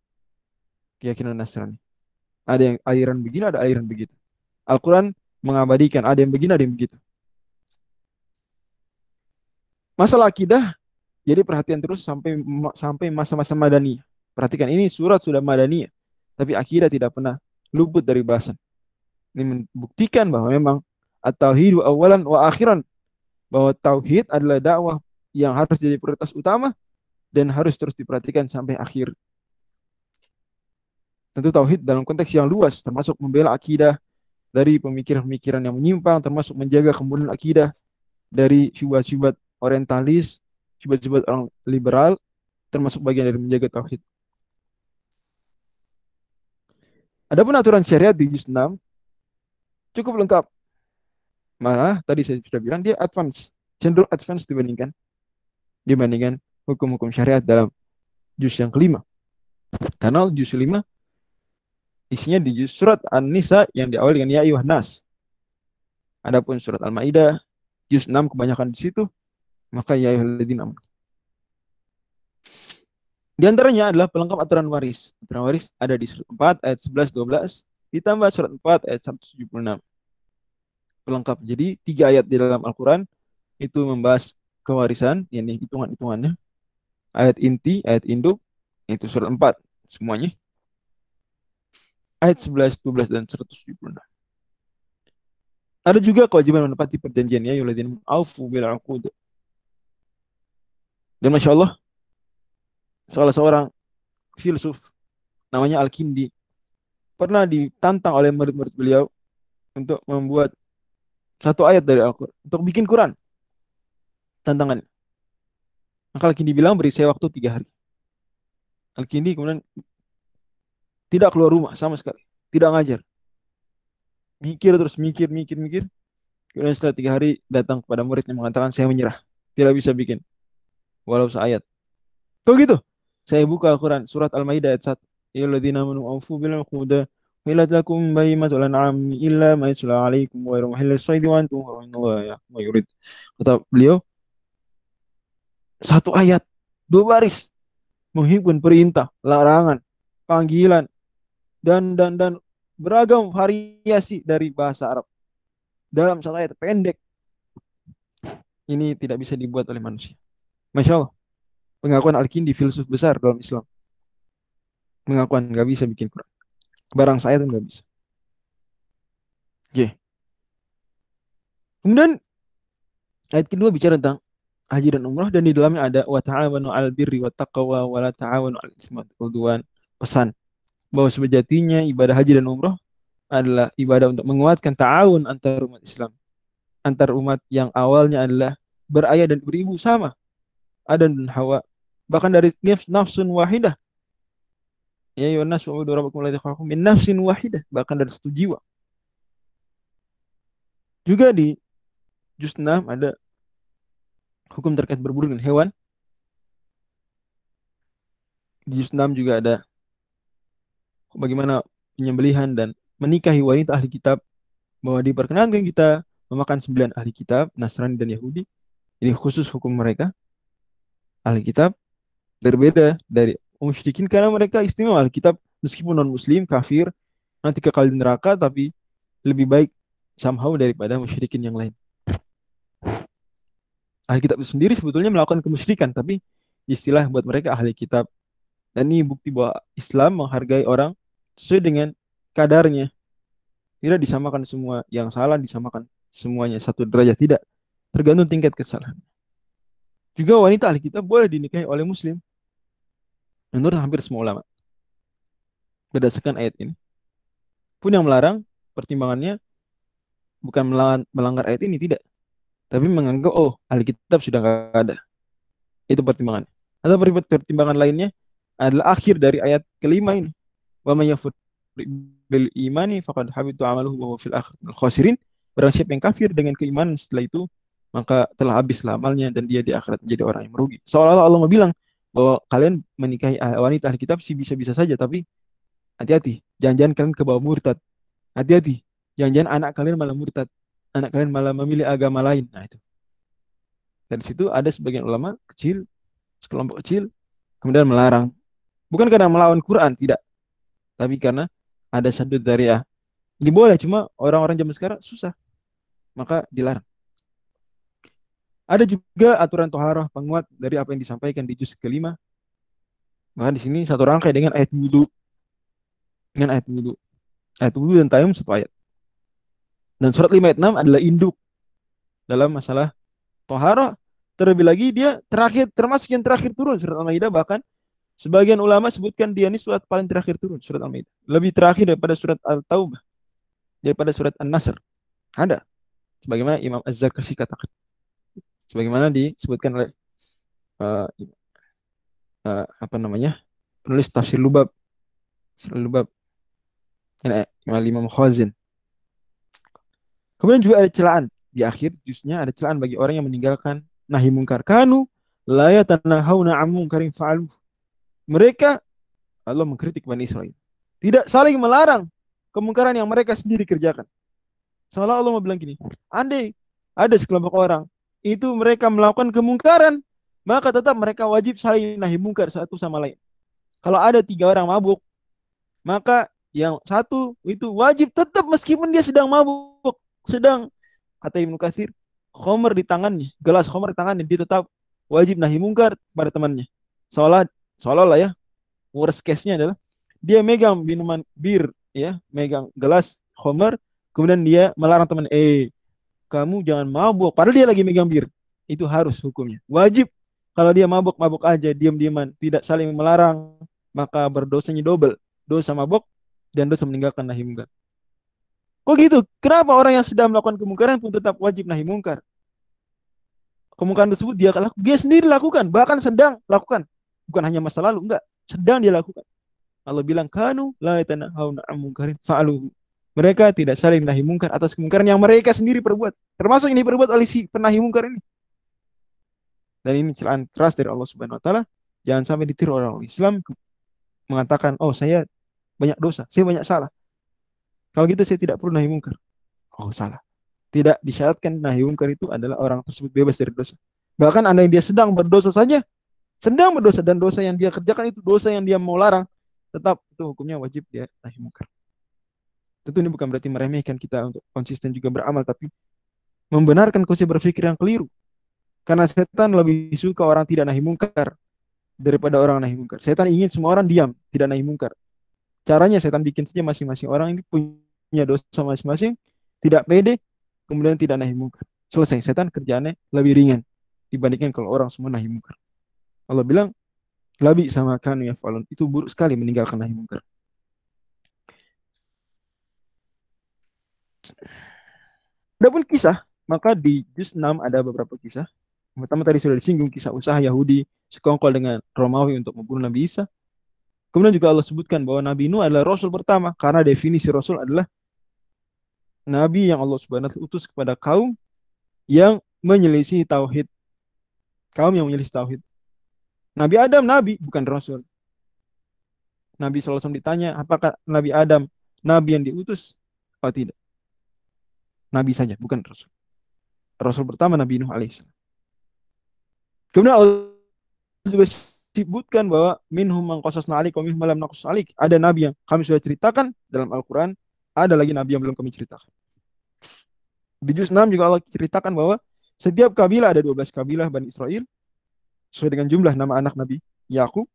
[1.00, 1.80] keyakinan Nasrani.
[2.44, 4.12] Ada yang aliran begini, ada aliran begitu.
[4.68, 7.00] Al-Quran mengabadikan, ada yang begini, ada yang begitu.
[9.96, 10.76] Masalah akidah
[11.24, 12.40] jadi perhatian terus sampai
[12.74, 14.00] sampai masa-masa madani.
[14.32, 15.84] Perhatikan ini surat sudah madani,
[16.38, 17.36] tapi akidah tidak pernah
[17.74, 18.56] luput dari bahasan.
[19.36, 20.76] Ini membuktikan bahwa memang
[21.20, 22.80] at-tauhid awalan wa akhiran
[23.50, 24.96] bahwa tauhid adalah dakwah
[25.34, 26.72] yang harus jadi prioritas utama
[27.30, 29.14] dan harus terus diperhatikan sampai akhir.
[31.30, 33.98] Tentu tauhid dalam konteks yang luas termasuk membela akidah
[34.50, 37.70] dari pemikiran-pemikiran yang menyimpang termasuk menjaga kemudian akidah
[38.30, 40.42] dari syubhat-syubhat orientalis
[40.80, 42.12] coba-coba orang liberal
[42.72, 44.00] termasuk bagian dari menjaga tauhid.
[47.30, 48.74] Adapun aturan syariat di juz 6
[49.94, 50.44] cukup lengkap.
[51.60, 54.90] Malah tadi saya sudah bilang dia advance, cenderung advance dibandingkan
[55.84, 57.68] dibandingkan hukum-hukum syariat dalam
[58.40, 59.04] juz yang kelima.
[60.00, 60.82] Karena juz 5
[62.10, 65.04] isinya di juz surat An-Nisa yang diawali dengan ya ayuhan nas.
[66.26, 67.38] Adapun surat Al-Maidah
[67.86, 69.06] juz 6 kebanyakan di situ
[69.70, 70.66] maka ya ayyuhalladzina
[73.40, 75.16] Di antaranya adalah pelengkap aturan waris.
[75.24, 79.80] Aturan waris ada di surat 4 ayat 11 12 ditambah surat 4 ayat 176.
[81.08, 81.38] Pelengkap.
[81.40, 83.08] Jadi tiga ayat di dalam Al-Qur'an
[83.56, 86.36] itu membahas kewarisan, ini hitungan-hitungannya.
[87.16, 88.38] Ayat inti, ayat induk
[88.86, 89.56] itu surat 4
[89.88, 90.30] semuanya.
[92.20, 93.96] Ayat 11, 12 dan 176.
[95.80, 99.08] Ada juga kewajiban menepati perjanjian ya, yuladin aufu bil uqud.
[101.20, 101.76] Dan Masya Allah,
[103.04, 103.64] salah seorang
[104.40, 104.80] filsuf
[105.52, 106.32] namanya Al-Kindi
[107.20, 109.04] pernah ditantang oleh murid-murid beliau
[109.76, 110.56] untuk membuat
[111.36, 113.12] satu ayat dari Al-Quran, untuk bikin Quran.
[114.40, 114.80] Tantangan.
[116.16, 117.68] Maka Al-Kindi bilang beri saya waktu tiga hari.
[118.96, 119.60] Al-Kindi kemudian
[121.12, 122.24] tidak keluar rumah sama sekali.
[122.48, 123.04] Tidak ngajar.
[124.40, 125.84] Mikir terus, mikir, mikir, mikir.
[126.56, 129.20] Kemudian setelah tiga hari datang kepada murid yang mengatakan saya menyerah.
[129.52, 130.24] Tidak bisa bikin
[131.10, 131.66] walau seayat.
[132.46, 132.76] Kok gitu?
[133.26, 135.38] Saya buka Al-Quran, surat Al-Maidah ayat 1.
[135.38, 137.06] ya alladzina amanu awfu bil uqud
[137.40, 142.36] Hilat lakum bahimatul an'am illa ma yusla alaikum wa yarmuhil sayyidi wa antum Allah ya
[142.60, 142.84] yurid.
[143.40, 144.04] Kata beliau
[145.80, 146.44] satu ayat
[146.84, 147.48] dua baris
[148.12, 149.80] menghimpun perintah, larangan,
[150.28, 150.84] panggilan
[151.64, 152.32] dan dan dan
[152.76, 155.08] beragam variasi dari bahasa Arab
[155.88, 157.00] dalam satu ayat pendek
[158.68, 160.12] ini tidak bisa dibuat oleh manusia.
[160.70, 161.12] Masya Allah.
[161.80, 163.64] Pengakuan Al-Kindi filsuf besar dalam Islam.
[165.02, 166.28] Pengakuan nggak bisa bikin Quran.
[166.92, 167.82] Barang saya tuh nggak bisa.
[169.70, 169.86] Oke.
[171.80, 172.20] Kemudian
[173.32, 174.20] ayat kedua bicara tentang
[174.70, 178.12] haji dan umrah dan di dalamnya ada wa ta'awanu 'alal birri wat taqwa wa la
[178.14, 178.60] ta'awanu
[179.18, 179.62] wal
[180.00, 180.32] Pesan
[180.90, 182.74] bahwa sejatinya ibadah haji dan umrah
[183.30, 186.10] adalah ibadah untuk menguatkan ta'awun antar umat Islam.
[186.82, 188.52] Antar umat yang awalnya adalah
[188.90, 190.12] berayah dan beribu sama.
[190.90, 191.62] Adam dan Hawa.
[192.10, 192.50] Bahkan dari
[192.90, 193.78] nafsun wahidah.
[195.14, 197.62] Ya Yonas wa udu rabbakum alladhi khalaqakum min nafsin wahidah.
[197.70, 198.58] Bahkan dari satu jiwa.
[201.06, 201.54] Juga di
[202.42, 203.14] juz 6 ada
[204.50, 205.68] hukum terkait berburu dengan hewan.
[208.66, 209.54] Di juz 6 juga ada
[211.14, 211.62] bagaimana
[211.94, 214.18] penyembelihan dan menikahi wanita ahli kitab
[214.80, 215.88] bahwa diperkenankan kita
[216.30, 218.46] memakan sembilan ahli kitab Nasrani dan Yahudi
[219.00, 220.12] ini khusus hukum mereka.
[221.20, 221.76] Ahli kitab
[222.40, 226.88] berbeda dari musyrikin karena mereka istimewa ahli kitab meskipun non muslim kafir
[227.44, 228.72] nanti kekal di neraka tapi
[229.20, 229.70] lebih baik
[230.16, 231.72] somehow daripada musyrikin yang lain.
[234.08, 236.24] Ahli kitab itu sendiri sebetulnya melakukan kemusyrikan tapi
[236.64, 238.08] istilah buat mereka ahli kitab.
[238.70, 240.94] Dan ini bukti bahwa Islam menghargai orang
[241.34, 241.88] sesuai dengan
[242.32, 242.88] kadarnya.
[243.80, 247.40] Tidak disamakan semua yang salah disamakan semuanya satu derajat tidak
[247.90, 248.94] tergantung tingkat kesalahan.
[250.20, 252.20] Juga wanita ahli kitab boleh dinikahi oleh muslim.
[253.56, 254.42] Menurut hampir semua ulama.
[255.96, 256.76] Berdasarkan ayat ini.
[257.80, 258.44] Pun yang melarang
[258.76, 259.40] pertimbangannya
[260.44, 260.68] bukan
[261.16, 262.04] melanggar ayat ini tidak.
[262.68, 264.96] Tapi menganggap oh ahli kitab sudah nggak ada.
[265.88, 266.44] Itu pertimbangan.
[266.84, 268.12] Atau pertimbangan lainnya
[268.60, 270.28] adalah akhir dari ayat kelima ini.
[270.84, 271.16] Wa may
[272.28, 275.16] bil imani faqad habitu amaluhu wa fil akhir khasirin.
[275.56, 277.48] Barang siapa yang kafir dengan keimanan setelah itu
[277.90, 280.78] maka telah habislah amalnya dan dia di akhirat menjadi orang yang merugi.
[280.86, 281.72] Seolah-olah Allah mau bilang
[282.10, 285.26] bahwa kalian menikahi wanita ahli kitab sih bisa-bisa saja, tapi
[285.98, 287.78] hati-hati, jangan-jangan kalian ke bawah murtad.
[288.34, 288.82] Hati-hati,
[289.18, 290.46] jangan-jangan anak kalian malah murtad,
[290.94, 292.46] anak kalian malah memilih agama lain.
[292.50, 292.78] Nah itu.
[294.10, 295.86] Dari situ ada sebagian ulama kecil,
[296.42, 297.10] sekelompok kecil,
[297.62, 298.34] kemudian melarang.
[298.90, 300.18] Bukan karena melawan Quran, tidak.
[300.98, 301.46] Tapi karena
[301.94, 302.82] ada sadud dariah.
[303.38, 305.30] Ini boleh, cuma orang-orang zaman sekarang susah.
[306.18, 306.82] Maka dilarang.
[308.70, 312.14] Ada juga aturan toharoh penguat dari apa yang disampaikan di juz kelima.
[313.34, 315.10] Maka di sini satu rangkai dengan ayat wudhu.
[316.30, 316.94] Dengan ayat wudhu.
[317.58, 318.70] Ayat wudhu dan tayum satu ayat.
[319.98, 321.34] Dan surat 5 ayat 6 adalah induk
[322.30, 322.94] dalam masalah
[323.50, 323.98] toharoh.
[324.38, 327.60] Terlebih lagi dia terakhir termasuk yang terakhir turun surat Al-Maidah bahkan
[328.16, 331.10] sebagian ulama sebutkan dia ini surat paling terakhir turun surat Al-Maidah.
[331.26, 333.02] Lebih terakhir daripada surat Al-Taubah.
[333.82, 334.78] Daripada surat An-Nasr.
[335.34, 335.66] Ada.
[336.22, 337.66] Sebagaimana Imam Az-Zarkashi katakan
[338.70, 339.88] sebagaimana disebutkan oleh
[340.78, 341.10] uh,
[342.46, 343.42] uh, apa namanya
[343.82, 344.70] penulis tafsir Lubab
[345.74, 346.06] Lubab
[347.66, 348.54] Imam Khazin.
[350.40, 351.24] Kemudian juga ada celaan.
[351.50, 354.64] Di akhir jusnya ada celaan bagi orang yang meninggalkan nahi mungkar.
[354.64, 355.04] Kanu
[355.44, 356.70] la yatanahawna an
[358.30, 358.80] mereka
[359.44, 360.54] Allah mengkritik Bani Israel.
[361.02, 362.06] Tidak saling melarang
[362.54, 364.06] kemungkaran yang mereka sendiri kerjakan.
[364.94, 365.76] Seolah Allah mau bilang gini
[366.10, 366.56] andai
[366.96, 367.82] ada sekelompok orang
[368.20, 370.04] itu mereka melakukan kemungkaran,
[370.44, 373.16] maka tetap mereka wajib saling nahi mungkar satu sama lain.
[373.80, 375.00] Kalau ada tiga orang mabuk,
[375.80, 379.96] maka yang satu itu wajib tetap meskipun dia sedang mabuk,
[380.28, 380.68] sedang
[381.20, 381.88] kata Ibnu Katsir,
[382.32, 384.68] khomer di tangannya, gelas khomer di tangannya, dia tetap
[385.08, 386.68] wajib nahi mungkar pada temannya.
[387.08, 387.48] Seolah
[388.04, 388.28] lah ya,
[388.92, 389.76] worst case-nya adalah
[390.20, 393.80] dia megang minuman bir, ya, megang gelas khomer,
[394.12, 395.72] kemudian dia melarang teman, eh
[396.30, 397.34] kamu jangan mabuk.
[397.34, 398.30] Padahal dia lagi megang bir.
[398.70, 399.58] Itu harus hukumnya.
[399.66, 400.06] Wajib.
[400.54, 403.54] Kalau dia mabuk-mabuk aja, diam-diaman, tidak saling melarang,
[403.90, 405.18] maka berdosanya double.
[405.46, 406.06] Dosa mabuk
[406.54, 407.66] dan dosa meninggalkan nahi mungkar.
[408.86, 409.18] Kok gitu?
[409.42, 412.22] Kenapa orang yang sedang melakukan kemungkaran pun tetap wajib nahi mungkar?
[413.74, 416.84] Kemungkaran tersebut dia lakukan, dia sendiri lakukan, bahkan sedang lakukan.
[417.30, 419.24] Bukan hanya masa lalu, enggak, sedang dia lakukan.
[419.86, 422.68] Allah bilang kanu la yatanahawna an munkarin fa'aluhu.
[423.18, 426.14] Mereka tidak saling nahi mungkar atas kemungkaran yang mereka sendiri perbuat.
[426.38, 428.22] Termasuk ini perbuat oleh si penahi mungkar ini.
[429.82, 431.62] Dan ini celaan keras dari Allah Subhanahu wa taala.
[432.06, 433.42] Jangan sampai ditiru orang Islam
[434.30, 435.26] mengatakan, oh saya
[435.76, 436.88] banyak dosa, saya banyak salah.
[437.90, 439.18] Kalau gitu saya tidak perlu nahi mungkar.
[439.74, 440.22] Oh salah.
[440.70, 443.74] Tidak disyaratkan nahi mungkar itu adalah orang tersebut bebas dari dosa.
[444.14, 445.82] Bahkan anda yang dia sedang berdosa saja,
[446.38, 449.26] sedang berdosa dan dosa yang dia kerjakan itu dosa yang dia mau larang,
[449.74, 451.66] tetap itu hukumnya wajib dia nahi mungkar.
[452.80, 455.68] Tentu ini bukan berarti meremehkan kita untuk konsisten juga beramal, tapi
[456.48, 458.08] membenarkan konsep berpikir yang keliru.
[458.82, 461.36] Karena setan lebih suka orang tidak nahi mungkar
[462.00, 462.98] daripada orang nahi mungkar.
[463.04, 464.96] Setan ingin semua orang diam, tidak nahi mungkar.
[465.68, 469.14] Caranya setan bikin saja masing-masing orang ini punya dosa masing-masing,
[469.60, 470.16] tidak pede,
[470.64, 471.62] kemudian tidak nahi mungkar.
[471.92, 473.60] Selesai, setan kerjaannya lebih ringan
[474.08, 475.54] dibandingkan kalau orang semua nahi mungkar.
[476.26, 476.72] Allah bilang,
[477.38, 478.64] labi sama kanu ya falun.
[478.72, 480.24] Itu buruk sekali meninggalkan nahi mungkar.
[485.60, 488.48] Adapun kisah, maka di juz 6 ada beberapa kisah.
[488.96, 493.30] Pertama tadi sudah disinggung kisah usaha Yahudi sekongkol dengan Romawi untuk membunuh Nabi Isa.
[494.10, 497.86] Kemudian juga Allah sebutkan bahwa Nabi Nuh adalah Rasul pertama karena definisi Rasul adalah
[499.22, 501.38] Nabi yang Allah Subhanahu utus kepada kaum
[502.10, 503.70] yang menyelisih tauhid.
[504.74, 505.60] Kaum yang menyelisih tauhid.
[506.58, 508.02] Nabi Adam Nabi bukan Rasul.
[509.60, 511.70] Nabi SAW ditanya apakah Nabi Adam
[512.02, 512.98] Nabi yang diutus?
[513.38, 513.79] Oh tidak.
[515.10, 516.10] Nabi saja bukan Rasul.
[517.00, 518.30] Rasul pertama Nabi Nuh alaihissalam.
[519.90, 520.54] Kemudian Allah
[521.26, 521.44] juga
[521.90, 524.22] disebutkan bahwa minhum mangkosasna alik wa minhum.
[524.94, 527.34] Ada nabi yang kami sudah ceritakan dalam Al-Qur'an,
[527.74, 529.10] ada lagi nabi yang belum kami ceritakan.
[530.60, 532.20] Di juz 6 juga Allah ceritakan bahwa
[532.60, 534.62] setiap kabilah ada 12 kabilah Bani Israel
[535.48, 537.48] sesuai dengan jumlah nama anak Nabi Yakub.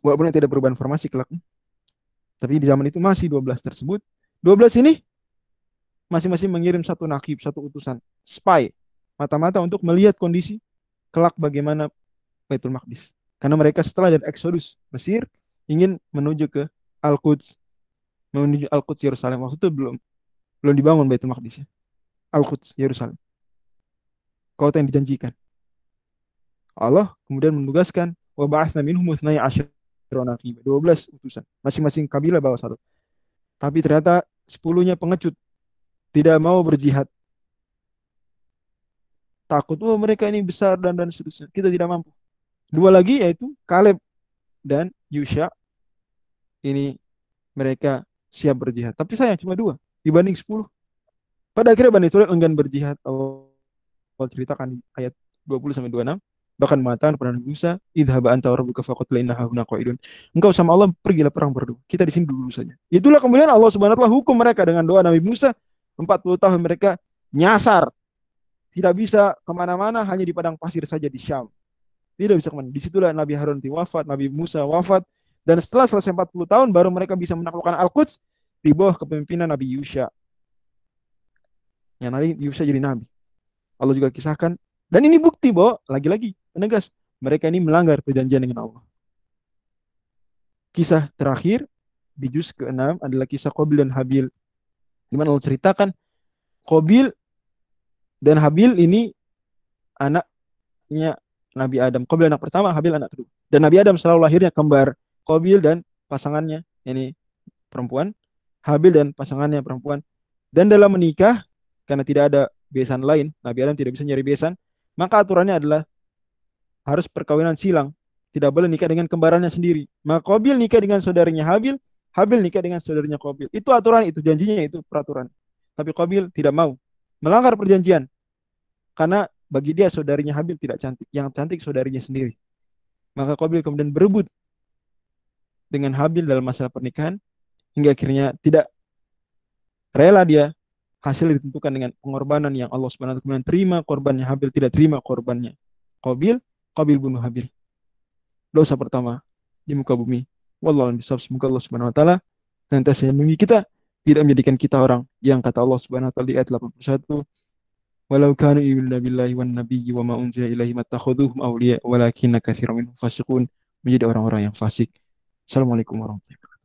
[0.00, 1.28] Walaupun tidak perubahan formasi kelak.
[2.38, 3.98] Tapi di zaman itu masih 12 tersebut.
[4.46, 5.02] 12 ini
[6.08, 8.72] masing-masing mengirim satu nakib, satu utusan, spy,
[9.20, 10.60] mata-mata untuk melihat kondisi
[11.12, 11.92] kelak bagaimana
[12.48, 13.12] Baitul Maqdis.
[13.38, 15.28] Karena mereka setelah dari Exodus Mesir
[15.68, 16.66] ingin menuju ke
[17.04, 17.54] Al-Quds,
[18.34, 19.38] menuju Al-Quds Yerusalem.
[19.44, 19.94] Waktu itu belum
[20.64, 21.66] belum dibangun Baitul Maqdis ya.
[22.34, 23.14] Al-Quds Yerusalem.
[24.58, 25.30] Kota yang dijanjikan.
[26.74, 29.54] Allah kemudian menugaskan wa ba'atsna minhum 12
[31.14, 31.44] utusan.
[31.62, 32.80] Masing-masing kabilah bawa satu.
[33.58, 35.34] Tapi ternyata sepuluhnya pengecut.
[36.12, 37.06] Tidak mau berjihad.
[39.48, 41.48] Takut, oh mereka ini besar dan dan seterusnya.
[41.48, 42.12] Kita tidak mampu.
[42.68, 43.96] Dua lagi yaitu Kaleb
[44.60, 45.48] dan Yusha.
[46.60, 47.00] Ini
[47.56, 48.92] mereka siap berjihad.
[48.92, 50.68] Tapi saya cuma dua dibanding sepuluh.
[51.56, 53.00] Pada akhirnya Bani Israel enggan berjihad.
[53.02, 55.16] Allah ceritakan ayat
[55.48, 56.20] 20 sampai 26
[56.58, 59.94] bahkan mengatakan kepada Musa, "Idhab anta rabbuka faqatil inna hauna qaidun."
[60.34, 61.78] Engkau sama Allah pergilah perang berdua.
[61.86, 62.74] Kita di sini dulu saja.
[62.90, 65.54] Itulah kemudian Allah Subhanahu hukum mereka dengan doa Nabi Musa
[66.06, 66.94] 40 tahun mereka
[67.34, 67.90] nyasar.
[68.70, 71.50] Tidak bisa ke mana-mana hanya di padang pasir saja di Syam.
[72.14, 72.70] Tidak bisa ke mana.
[72.70, 75.02] Di situlah Nabi Harun wafat, Nabi Musa wafat.
[75.42, 78.20] Dan setelah selesai 40 tahun baru mereka bisa menaklukkan Al-Quds
[78.60, 80.12] di bawah kepemimpinan Nabi Yusha.
[81.98, 83.06] Yang nanti Yusha jadi Nabi.
[83.78, 84.54] Allah juga kisahkan.
[84.88, 88.82] Dan ini bukti bahwa lagi-lagi penegas mereka ini melanggar perjanjian dengan Allah.
[90.72, 91.66] Kisah terakhir
[92.14, 94.26] di juz ke-6 adalah kisah Qabil dan Habil.
[95.08, 95.88] Di mana Allah ceritakan
[96.68, 97.08] Qabil
[98.20, 99.08] dan Habil ini
[99.96, 101.16] anaknya
[101.56, 102.04] Nabi Adam.
[102.04, 103.28] Qabil anak pertama, Habil anak kedua.
[103.48, 104.92] Dan Nabi Adam selalu lahirnya kembar.
[105.24, 107.16] Qabil dan pasangannya, ini
[107.72, 108.12] perempuan.
[108.60, 110.04] Habil dan pasangannya perempuan.
[110.52, 111.44] Dan dalam menikah,
[111.88, 114.52] karena tidak ada besan lain, Nabi Adam tidak bisa nyari besan,
[114.96, 115.80] maka aturannya adalah
[116.84, 117.92] harus perkawinan silang.
[118.28, 119.88] Tidak boleh nikah dengan kembarannya sendiri.
[120.04, 121.80] Maka Qabil nikah dengan saudaranya Habil,
[122.18, 123.46] Habil nikah dengan saudaranya Qabil.
[123.54, 125.30] Itu aturan, itu janjinya, itu peraturan.
[125.78, 126.74] Tapi Qabil tidak mau.
[127.22, 128.10] Melanggar perjanjian.
[128.98, 131.06] Karena bagi dia saudarinya Habil tidak cantik.
[131.14, 132.34] Yang cantik saudarinya sendiri.
[133.14, 134.26] Maka Qabil kemudian berebut
[135.70, 137.22] dengan Habil dalam masalah pernikahan
[137.78, 138.66] hingga akhirnya tidak
[139.94, 140.50] rela dia
[141.04, 145.54] hasil ditentukan dengan pengorbanan yang Allah Subhanahu terima korbannya Habil tidak terima korbannya
[146.02, 146.40] Qabil
[146.74, 147.46] Qabil bunuh Habil
[148.50, 149.22] dosa pertama
[149.62, 150.24] di muka bumi
[150.62, 152.14] wallahu bisawab semoga Allah Subhanahu wa taala
[152.68, 153.58] senantiasa melindungi kita
[154.02, 157.24] tidak menjadikan kita orang yang kata Allah Subhanahu wa taala di ayat 81
[158.08, 162.96] walau kanu yu'minuna billahi wan nabiyyi wa ma unzila ilaihi mattakhuduhum awliya walakinna katsiran minhum
[162.96, 163.44] fasiqun
[163.84, 164.90] menjadi orang-orang yang fasik.
[165.44, 166.57] Assalamualaikum warahmatullahi wabarakatuh.